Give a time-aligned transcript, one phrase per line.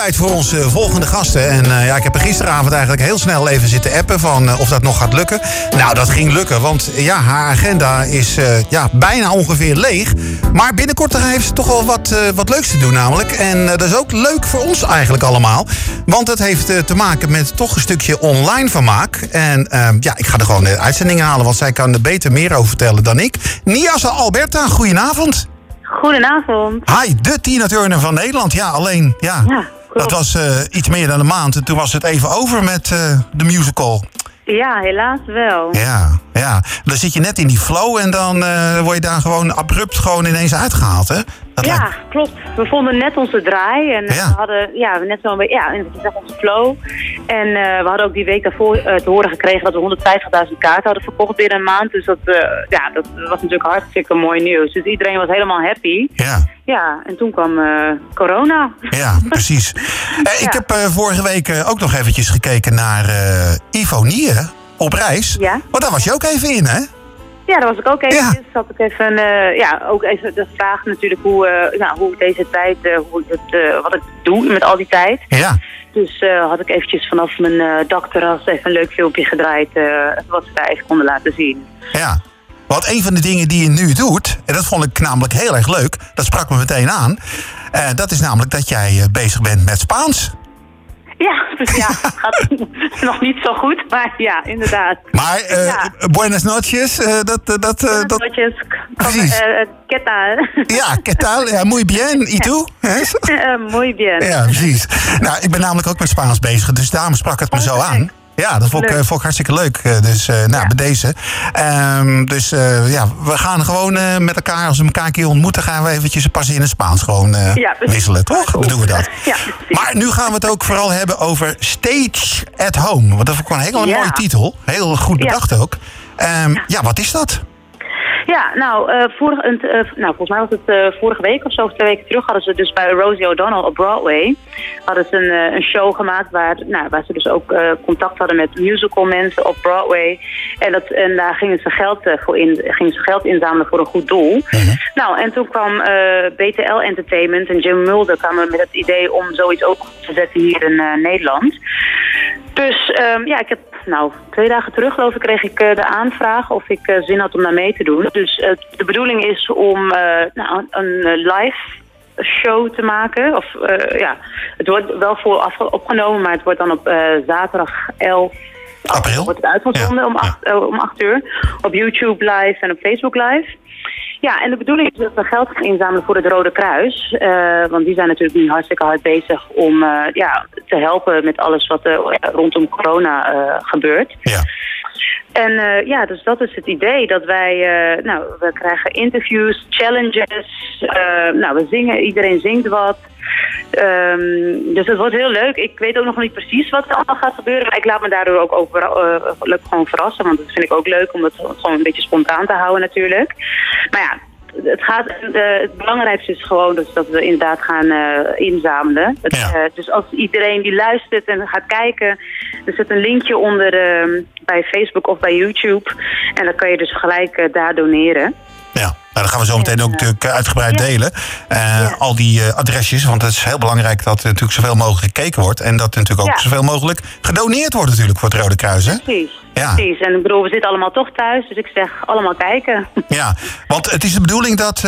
[0.00, 1.48] tijd voor onze volgende gasten.
[1.48, 4.60] En uh, ja, ik heb er gisteravond eigenlijk heel snel even zitten appen van uh,
[4.60, 5.40] of dat nog gaat lukken.
[5.76, 10.12] Nou, dat ging lukken, want ja, haar agenda is uh, ja, bijna ongeveer leeg.
[10.52, 13.32] Maar binnenkort heeft ze toch wel wat, wat leuks te doen namelijk.
[13.32, 15.66] En dat is ook leuk voor ons eigenlijk allemaal.
[16.06, 19.16] Want het heeft te maken met toch een stukje online vermaak.
[19.16, 19.66] En
[20.00, 22.68] ja, ik ga er gewoon de uitzendingen halen, want zij kan er beter meer over
[22.68, 23.34] vertellen dan ik.
[23.64, 25.46] Niasa Alberta, goedenavond.
[25.82, 26.90] Goedenavond.
[26.90, 28.52] Hi, de Tina Turner van Nederland.
[28.52, 31.56] Ja, alleen, ja, Ja, dat was eh, iets meer dan een maand.
[31.56, 34.04] En toen was het even over met eh, de musical.
[34.44, 35.76] Ja, helaas wel.
[35.76, 36.62] Ja, ja.
[36.84, 39.98] Dan zit je net in die flow en dan eh, word je daar gewoon abrupt
[39.98, 41.20] gewoon ineens uitgehaald, hè?
[41.62, 42.32] Dat ja, lijkt- klopt.
[42.56, 44.10] We vonden net onze draai en Ja.
[44.28, 46.76] we hadden ja, net zo'n beetje, ja, onze flow.
[47.26, 49.78] En eh, we hadden ook die week daarvoor eh, te horen gekregen dat we
[50.50, 51.90] 150.000 kaarten hadden verkocht binnen een maand.
[51.90, 52.34] Dus dat, eh,
[52.68, 54.72] ja, dat was natuurlijk hartstikke mooi nieuws.
[54.72, 56.06] Dus iedereen was helemaal happy.
[56.14, 58.70] Ja, Ja, en toen kwam eh, corona.
[58.80, 59.72] ja, precies.
[60.24, 64.50] Eh, Ik heb eh, vorige week eh, ook nog eventjes gekeken naar eh Ivo Nier
[64.76, 65.36] op reis.
[65.40, 65.60] Ja.
[65.70, 66.80] Want daar was je ook even in, hè?
[67.50, 68.16] Ja, daar was ik ook even.
[68.16, 68.30] Ja.
[68.30, 72.16] Dus had ik even, eh, ja, ook even de vraag natuurlijk hoe, eh, nou, hoe
[72.16, 75.20] deze tijd, eh, hoe ik het, wat ik doe met al die tijd.
[75.28, 75.58] Ja.
[75.92, 79.68] Dus had ik eventjes vanaf mijn dakterras even een leuk filmpje gedraaid,
[80.26, 81.66] wat ze daar even konden laten zien.
[81.92, 82.20] Ja.
[82.66, 85.56] Want een van de dingen die je nu doet, en dat vond ik namelijk heel
[85.56, 87.18] erg leuk, dat sprak me meteen aan.
[87.94, 90.34] dat is namelijk dat jij bezig bent met Spaans.
[91.28, 92.46] Ja, dus ja, gaat
[93.08, 94.98] nog niet zo goed, maar ja, inderdaad.
[95.10, 95.92] Maar eh, Ja.
[96.10, 98.54] buenas noches, eh, dat, eh, dat, eh, dat, Noches,
[98.94, 99.38] Precies.
[99.86, 100.48] ¿Qué tal?
[100.78, 101.46] ja, ¿qué tal?
[101.48, 102.66] Ja, muy bien, y tú?
[103.70, 104.20] Muy bien.
[104.24, 104.86] Ja, precies.
[105.20, 107.78] Nou, ik ben namelijk ook met Spaans bezig, dus daarom sprak het me Oh, zo
[107.80, 108.10] aan.
[108.40, 109.76] Ja, dat vond ik, eh, vond ik hartstikke leuk.
[109.82, 110.66] Eh, Dus eh, nou, Ja.
[110.66, 111.14] bij deze.
[111.52, 112.48] Ehm, dus
[112.86, 116.26] ja, we gaan gewoon met elkaar, als we elkaar een keer ontmoeten, gaan we eventjes
[116.26, 118.50] pas in het Spaans gewoon Ja, wisselen, toch?
[118.50, 119.08] Dan doen we dat.
[119.24, 119.36] Ja.
[119.68, 123.14] Maar nu gaan we het ook vooral hebben over Stage at Home.
[123.14, 124.56] Want dat vond ik wel een hele mooie titel.
[124.64, 125.76] Heel goed bedacht ook.
[126.16, 127.40] Ehm, ja, wat is dat?
[128.36, 131.52] Ja, nou, eh, vorige, een, eh, nou, volgens mij was het eh, vorige week of
[131.52, 134.34] zo, of twee weken terug, hadden ze dus bij Rosie O'Donnell op Broadway,
[134.84, 137.54] hadden ze een, een show gemaakt waar, nou, waar ze dus ook
[137.84, 140.18] contact hadden met musical mensen op Broadway.
[140.58, 143.84] En, dat, en daar gingen ze, geld, voor in, gingen ze geld inzamelen voor een
[143.84, 144.42] goed doel.
[144.94, 145.78] Nou, en toen kwam
[146.36, 150.40] BTL Entertainment en Jim Mulder kwamen met het idee om zoiets ook op te zetten
[150.40, 151.58] hier in Nederland.
[152.52, 155.86] Dus ehm, ja, ik heb, nou, twee dagen terug geloof ik, kreeg ik eh, de
[155.86, 158.08] aanvraag of ik eh, zin had om daar mee te doen.
[158.12, 159.86] Dus eh, de bedoeling is om
[160.34, 161.58] nou, een live
[162.22, 163.36] show te maken.
[163.36, 163.46] Of
[163.98, 164.16] ja,
[164.56, 166.92] het wordt wel voor afge- opgenomen, maar het wordt dan op
[167.26, 168.32] zaterdag 11
[168.86, 169.24] April?
[169.24, 171.22] wordt het uitgezonden Ja, om, acht, om 8 uur.
[171.62, 173.46] Op YouTube live en op Facebook live.
[174.20, 177.12] Ja, en de bedoeling is dat we geld gaan inzamelen voor het Rode Kruis.
[177.18, 181.36] Eh, want die zijn natuurlijk nu hartstikke hard bezig om eh, ja, te helpen met
[181.36, 184.16] alles wat er ja, rondom corona eh, gebeurt.
[184.22, 184.40] Ja.
[185.32, 187.06] En eh, ja, dus dat is het idee.
[187.06, 190.26] Dat wij, eh, nou, we krijgen interviews, challenges.
[190.80, 192.98] eh, nou, we zingen, iedereen zingt wat.
[193.70, 195.56] Ehm, dus het wordt heel leuk.
[195.56, 197.66] Ik weet ook nog niet precies wat er allemaal gaat gebeuren.
[197.66, 198.80] Maar ik laat me daardoor ook over,
[199.40, 200.24] leuk gewoon verrassen.
[200.24, 203.34] Want dat vind ik ook leuk om het gewoon een beetje spontaan te houden natuurlijk.
[203.90, 204.29] Maar ja,
[204.64, 209.18] het, gaat, eh, het belangrijkste is gewoon dus dat we inderdaad gaan eh, inzamelen.
[209.22, 209.52] Het, Ja.
[209.54, 212.18] eh, dus als iedereen die luistert en gaat kijken,
[212.64, 215.90] er zit een linkje onder eh, bij Facebook of bij YouTube.
[216.34, 218.34] En dan kan je dus gelijk daar doneren.
[218.72, 220.86] Ja, nou, dat gaan we zo meteen ook natuurlijk eh, uitgebreid Ja.
[220.86, 221.10] delen.
[221.48, 221.94] Eh, Ja.
[221.98, 225.42] Al die eh, adresjes, want het is heel belangrijk dat er natuurlijk zoveel mogelijk gekeken
[225.42, 225.60] wordt.
[225.60, 226.42] En dat er natuurlijk ook Ja.
[226.42, 228.86] zoveel mogelijk gedoneerd wordt natuurlijk voor het Rode Kruis.
[228.86, 228.96] Hè?
[228.98, 229.30] Precies.
[229.54, 229.74] Ja.
[229.74, 230.00] Precies.
[230.00, 232.86] En ik bedoel, we zitten allemaal toch thuis, dus ik zeg allemaal kijken.
[233.08, 233.34] Ja,
[233.66, 234.80] want het is de bedoeling dat,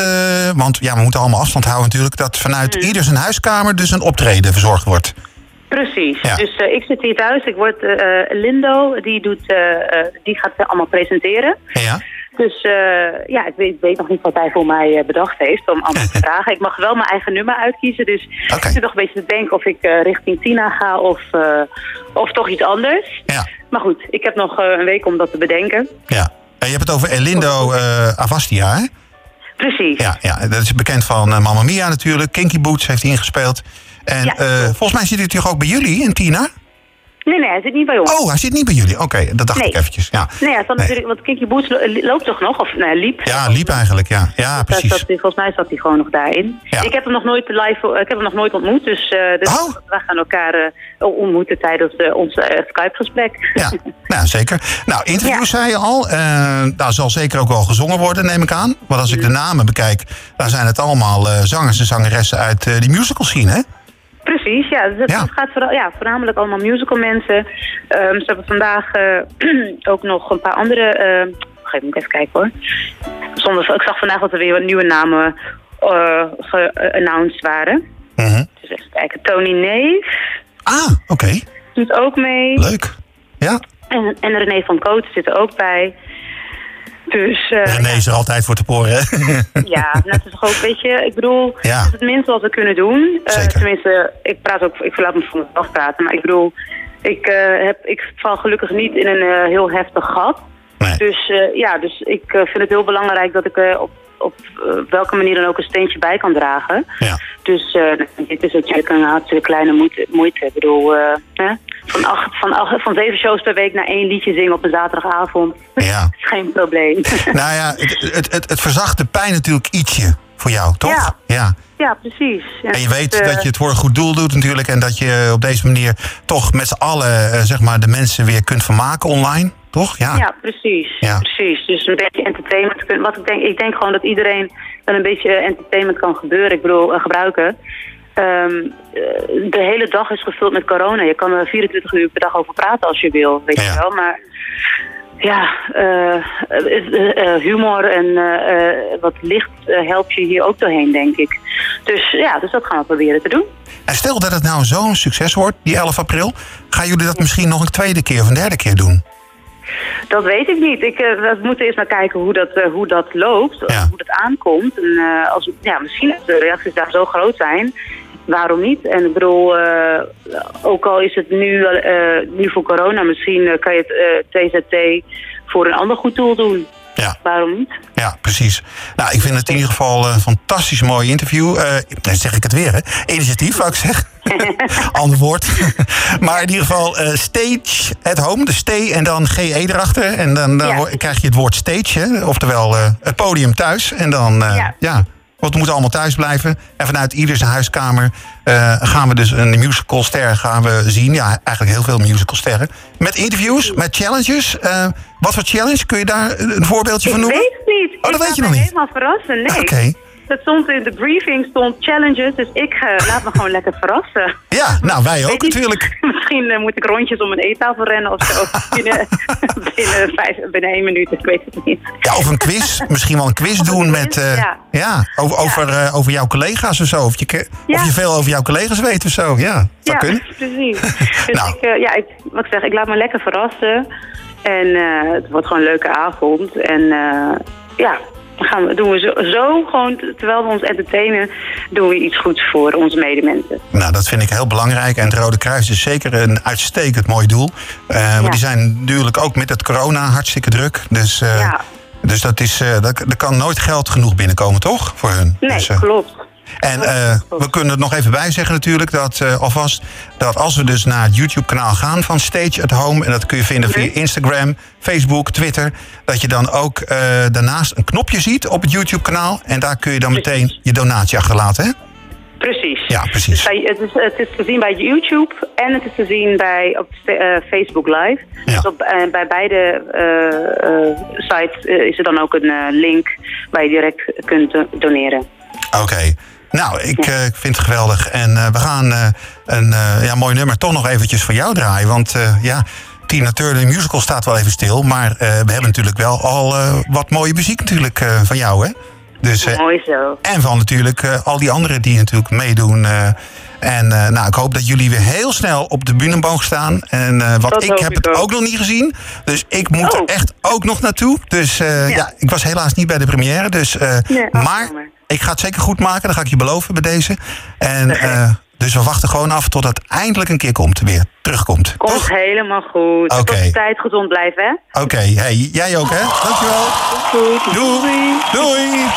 [0.56, 2.82] want ja, we moeten allemaal afstand houden natuurlijk, dat vanuit Mm.
[2.82, 5.14] ieder zijn huiskamer dus een optreden verzorgd wordt.
[5.68, 6.18] Precies.
[6.22, 6.36] Ja.
[6.36, 7.44] Dus ik zit hier thuis.
[7.44, 7.76] Ik word
[8.30, 9.56] Lindo, die, doet, eh,
[10.22, 11.56] die gaat allemaal presenteren.
[11.66, 12.00] Ja,
[12.36, 15.68] Dus eh, ja, ik weet, weet nog niet wat hij voor mij eh, bedacht heeft
[15.68, 16.52] om allemaal te vragen.
[16.52, 18.06] Ik mag wel mijn eigen nummer uitkiezen.
[18.06, 21.20] Dus ik zit nog een beetje te denken of ik eh, richting Tina ga of,
[22.12, 23.22] of toch iets anders.
[23.26, 25.88] ja, Maar goed, ik heb nog een week om dat te bedenken.
[26.06, 26.32] ja.
[26.58, 27.72] En je hebt het over Elindo
[28.16, 28.86] Avastia, hè?
[29.56, 29.98] Precies.
[29.98, 32.32] Ja, ja, dat is bekend van Mamma Mia natuurlijk.
[32.32, 33.62] Kinky Boots heeft hij ingespeeld.
[34.04, 34.34] En Ja,
[34.64, 36.48] volgens mij zit hij toch ook bij jullie in Tina?
[37.24, 38.20] Nee, nee, hij zit niet bij ons.
[38.20, 39.00] Oh, hij zit niet bij jullie.
[39.00, 39.68] Oké, dat dacht Nee.
[39.68, 40.08] ik eventjes.
[40.10, 40.76] Ja, Nee, hij zat Nee.
[40.76, 42.58] natuurlijk, want Kinky Boots lo- loopt toch nog?
[42.60, 43.20] Of nee, liep.
[43.24, 44.32] ja liep eigenlijk, ja.
[44.36, 44.90] Ja, precies.
[44.90, 46.58] zat volgens mij zat hij gewoon nog daarin.
[46.62, 46.80] Ja.
[46.82, 49.48] Ik heb hem nog nooit live, ik heb hem nog nooit ontmoet, dus, eh dus
[49.60, 49.74] Oh.
[49.86, 53.50] we gaan elkaar eh, ontmoeten tijdens eh, ons eh, Skype-gesprek.
[53.54, 53.72] Ja,
[54.14, 54.60] nou, zeker.
[54.86, 56.08] Nou, interviews zei je al.
[56.08, 56.20] Eh
[56.76, 58.74] daar zal zeker ook wel gezongen worden, neem ik aan.
[58.86, 60.02] Want als ik de namen bekijk,
[60.36, 63.60] dan zijn het allemaal eh, zangers en zangeressen uit eh, die musical scene, hè?
[64.24, 64.68] Precies.
[64.68, 65.26] Ja, dus het, Ja.
[65.30, 67.46] gaat vooral, ja, voornamelijk allemaal musical mensen.
[67.88, 69.18] Ehm, ze hebben vandaag eh,
[69.92, 70.82] ook nog een paar andere...
[70.82, 71.26] eh
[71.62, 72.50] Geef moet ik even kijken hoor.
[73.34, 75.34] Zonder, ik zag vandaag dat er weer wat nieuwe namen
[75.80, 77.84] eh geannounced waren.
[78.16, 78.44] Mhm.
[78.60, 79.20] Dus even kijken.
[79.22, 80.06] Tony Neef
[80.62, 81.40] Ah, oké.
[81.74, 82.58] doet ook mee.
[82.58, 82.94] Leuk.
[83.38, 83.60] Ja.
[83.88, 85.94] En, en René van Koot zit er ook bij.
[87.12, 89.00] Dus eh, René is er altijd voor te poren, hè?
[89.76, 91.76] ja, net is toch ook, weet je, ik bedoel, Ja.
[91.76, 93.20] het is het minste wat we kunnen doen.
[93.24, 96.52] Eh, tenminste, ik praat ook, ik laat me van mezelf praten, maar ik bedoel,
[97.02, 100.40] ik, eh, heb, ik val gelukkig niet in een heel heftig gat.
[100.78, 100.96] Nee.
[100.96, 104.34] Dus ja, dus ik vind het heel belangrijk dat ik op, op
[104.90, 106.84] welke manier dan ook een steentje bij kan dragen.
[106.98, 107.18] Ja.
[107.42, 110.06] Dus eh, dit is natuurlijk een hartstikke kleine moeite.
[110.10, 110.46] moeite.
[110.46, 110.92] Ik bedoel,
[111.34, 111.52] hè?
[111.92, 114.70] Van, acht, van, acht, van zeven shows per week naar één liedje zingen op een
[114.70, 115.54] zaterdagavond.
[115.74, 116.08] Ja.
[116.18, 117.00] is geen probleem.
[117.42, 121.14] Nou ja, het, het, het, het verzacht de pijn natuurlijk ietsje voor jou, toch?
[121.26, 121.34] Ja.
[121.34, 121.54] ja.
[121.78, 122.44] ja, precies.
[122.62, 124.68] Ja, En je weet dus, eh, dat je het voor een goed doel doet natuurlijk.
[124.68, 125.92] En dat je op deze manier
[126.24, 129.50] toch met z'n allen eh, zeg maar, de mensen weer kunt vermaken online.
[129.70, 129.98] Toch?
[129.98, 130.16] Ja.
[130.16, 130.96] Ja, precies.
[131.00, 131.18] Ja.
[131.18, 131.66] precies.
[131.66, 133.02] Dus een beetje entertainment.
[133.02, 134.50] Wat ik, denk, ik denk gewoon dat iedereen
[134.84, 136.52] wel een beetje entertainment kan gebeuren.
[136.52, 137.56] Ik bedoel, eh, gebruiken.
[138.14, 138.56] Ehm,
[138.92, 141.02] eh, de hele dag is gevuld met corona.
[141.02, 143.72] Je kan er 24 uur per dag over praten als je wil, weet Ja.
[143.72, 143.90] je wel.
[143.90, 144.20] Maar
[145.16, 148.14] ja, eh, eh, humor en
[149.00, 151.38] wat licht helpt je hier ook doorheen, denk ik.
[151.84, 153.44] Dus ja, dus dat gaan we proberen te doen.
[153.84, 156.32] En stel dat het nou zo'n succes wordt, die 11 april.
[156.70, 159.02] Gaan jullie dat misschien nog een tweede keer of een derde keer doen?
[160.08, 160.82] Dat weet ik niet.
[160.82, 163.86] Ik, we moeten eerst maar kijken hoe dat, hoe dat loopt, Ja.
[163.88, 164.78] hoe dat aankomt.
[164.78, 165.00] En,
[165.34, 167.74] als, ja, misschien als de reacties daar zo groot zijn,
[168.24, 168.88] waarom niet?
[168.88, 170.00] En ik bedoel, eh,
[170.62, 173.84] ook al is het nu, eh, nu voor corona, misschien eh, kan je
[174.30, 175.04] het TZT
[175.46, 176.66] voor een ander goed doel doen.
[176.94, 177.16] Ja.
[177.22, 177.70] Waarom niet?
[177.94, 178.62] Ja, precies.
[178.96, 181.56] Nou, ik vind het in ieder geval een fantastisch mooi interview.
[181.58, 182.78] Eh dan zeg ik het weer, hè?
[183.12, 184.04] Initiatief, zou ik zeggen.
[185.02, 185.46] Ander woord.
[186.20, 188.44] maar in ieder geval stage at home.
[188.44, 190.04] De stay en dan GE erachter.
[190.04, 190.84] En dan, dan Ja.
[190.96, 192.24] krijg je het woord stage, hè?
[192.24, 193.92] Oftewel het podium thuis.
[193.92, 194.74] En dan, ja.
[194.78, 195.04] Ja.
[195.42, 196.58] Want we moeten allemaal thuis blijven.
[196.76, 198.10] En vanuit ieder zijn huiskamer
[198.44, 201.14] eh, gaan we dus een musicalster gaan we zien.
[201.14, 202.68] Ja, eigenlijk heel veel musicalsterren.
[202.98, 204.58] Met interviews, met challenges.
[204.58, 204.86] Eh,
[205.20, 205.86] wat voor challenge?
[205.86, 207.38] Kun je daar een voorbeeldje Ik van noemen?
[207.38, 207.96] weet het niet.
[207.96, 208.60] Oh, dat ik weet je nog niet?
[208.60, 209.60] helemaal verrassen, nee.
[209.60, 209.92] Oké.
[210.28, 214.34] Het stond in de briefing stond challenges, dus ik eh, laat me gewoon lekker verrassen.
[214.48, 215.42] Ja, nou wij ook niet.
[215.42, 215.96] natuurlijk.
[216.14, 218.44] Misschien eh, moet ik rondjes om een eettafel rennen of zo.
[218.76, 219.08] binnen,
[219.74, 221.80] binnen, vijf, binnen één minuut, ik weet het niet.
[222.00, 222.80] Ja, of een quiz.
[222.88, 224.16] Misschien wel een quiz Of een doen quiz, met.
[224.16, 224.56] eh, ja.
[224.70, 227.04] ja, over, over, over jouw collega's of zo.
[227.04, 227.74] Of je, Ja.
[227.80, 229.34] of je veel over jouw collega's weet of zo.
[229.38, 230.22] Ja, dat ja, kunnen.
[230.36, 230.80] precies.
[231.26, 231.56] Dus Nou.
[231.60, 233.86] ik, ja, ik, wat ik zeg, ik laat me lekker verrassen.
[234.42, 234.66] En
[235.14, 236.56] het wordt gewoon een leuke avond.
[236.56, 236.80] En
[237.76, 237.98] ja,
[238.36, 241.30] gaan we, doen we zo, zo gewoon, terwijl we ons entertainen,
[241.70, 243.58] doen we iets goeds voor onze medemensen.
[243.70, 244.96] Nou, dat vind ik heel belangrijk.
[244.96, 247.50] En het Rode Kruis is zeker een uitstekend mooi doel.
[247.86, 248.28] Want Ja.
[248.30, 250.82] die zijn natuurlijk ook met het corona hartstikke druk.
[250.90, 251.60] Dus, eh, Ja.
[252.02, 254.92] dus dat is, eh, dat, er kan nooit geld genoeg binnenkomen, toch?
[254.96, 255.36] Voor hun.
[255.40, 256.14] Nee, Dus, klopt.
[256.58, 259.82] En eh, we kunnen er nog even bij zeggen natuurlijk dat eh, alvast
[260.18, 263.36] dat als we dus naar het YouTube-kanaal gaan van Stage at Home en dat kun
[263.36, 263.98] je vinden via Mhm.
[263.98, 265.72] Instagram, Facebook, Twitter,
[266.04, 266.98] dat je dan ook eh,
[267.30, 271.18] daarnaast een knopje ziet op het YouTube-kanaal en daar kun je dan meteen je donatie
[271.18, 271.64] achterlaten.
[271.64, 271.70] Hè?
[272.38, 272.80] Precies.
[272.88, 273.26] Ja, precies.
[273.26, 276.36] Dus bij, het, is, het is te zien bij YouTube en het is te zien
[276.36, 276.88] bij, op
[277.48, 278.18] Facebook Live.
[278.44, 278.54] Ja.
[278.54, 278.78] Dus op,
[279.12, 279.82] bij beide
[281.16, 283.16] sites is er dan ook een link
[283.50, 285.26] waar je direct kunt do- doneren.
[285.82, 286.14] Oké.
[286.52, 288.08] Nou, ik, eh, ik vind het geweldig.
[288.08, 289.06] En eh, we gaan eh,
[289.46, 291.88] een ja, mooi nummer toch nog eventjes voor jou draaien.
[291.88, 292.64] Want ja,
[293.06, 294.82] Tina Turner musical staat wel even stil.
[294.82, 296.54] Maar we hebben natuurlijk wel al
[296.88, 298.72] wat mooie muziek natuurlijk van jou, hè?
[299.20, 300.18] Dus, Mooi zo.
[300.22, 302.86] en van natuurlijk al die anderen die natuurlijk meedoen.
[303.58, 306.80] en nou, ik hoop dat jullie weer heel snel op de mogen staan.
[306.80, 308.16] En wat ik heb ik het ook.
[308.16, 308.94] ook nog niet gezien.
[309.24, 310.08] Dus ik moet er Oh.
[310.14, 311.18] echt ook nog naartoe.
[311.28, 311.86] Dus ja.
[311.86, 312.12] Ja.
[312.16, 313.48] ik was helaas niet bij de première.
[313.48, 313.76] Dus,
[314.08, 314.70] Nee, maar.
[315.12, 316.02] Ik ga het zeker goed maken.
[316.02, 317.16] Dat ga ik je beloven bij deze.
[317.58, 320.80] En, eh, dus we wachten gewoon af tot het eindelijk een keer komt.
[320.80, 321.74] Weer terugkomt.
[321.76, 322.08] Komt Toch?
[322.08, 323.12] helemaal goed.
[323.12, 323.24] Oké.
[323.24, 324.80] Tot die tijd gezond blijven, hè?
[324.82, 326.00] Oké, hey, jij ook hè?
[326.22, 326.64] Dankjewel.
[327.10, 327.54] Goed.
[327.54, 328.20] Doei.
[328.32, 328.90] Doei.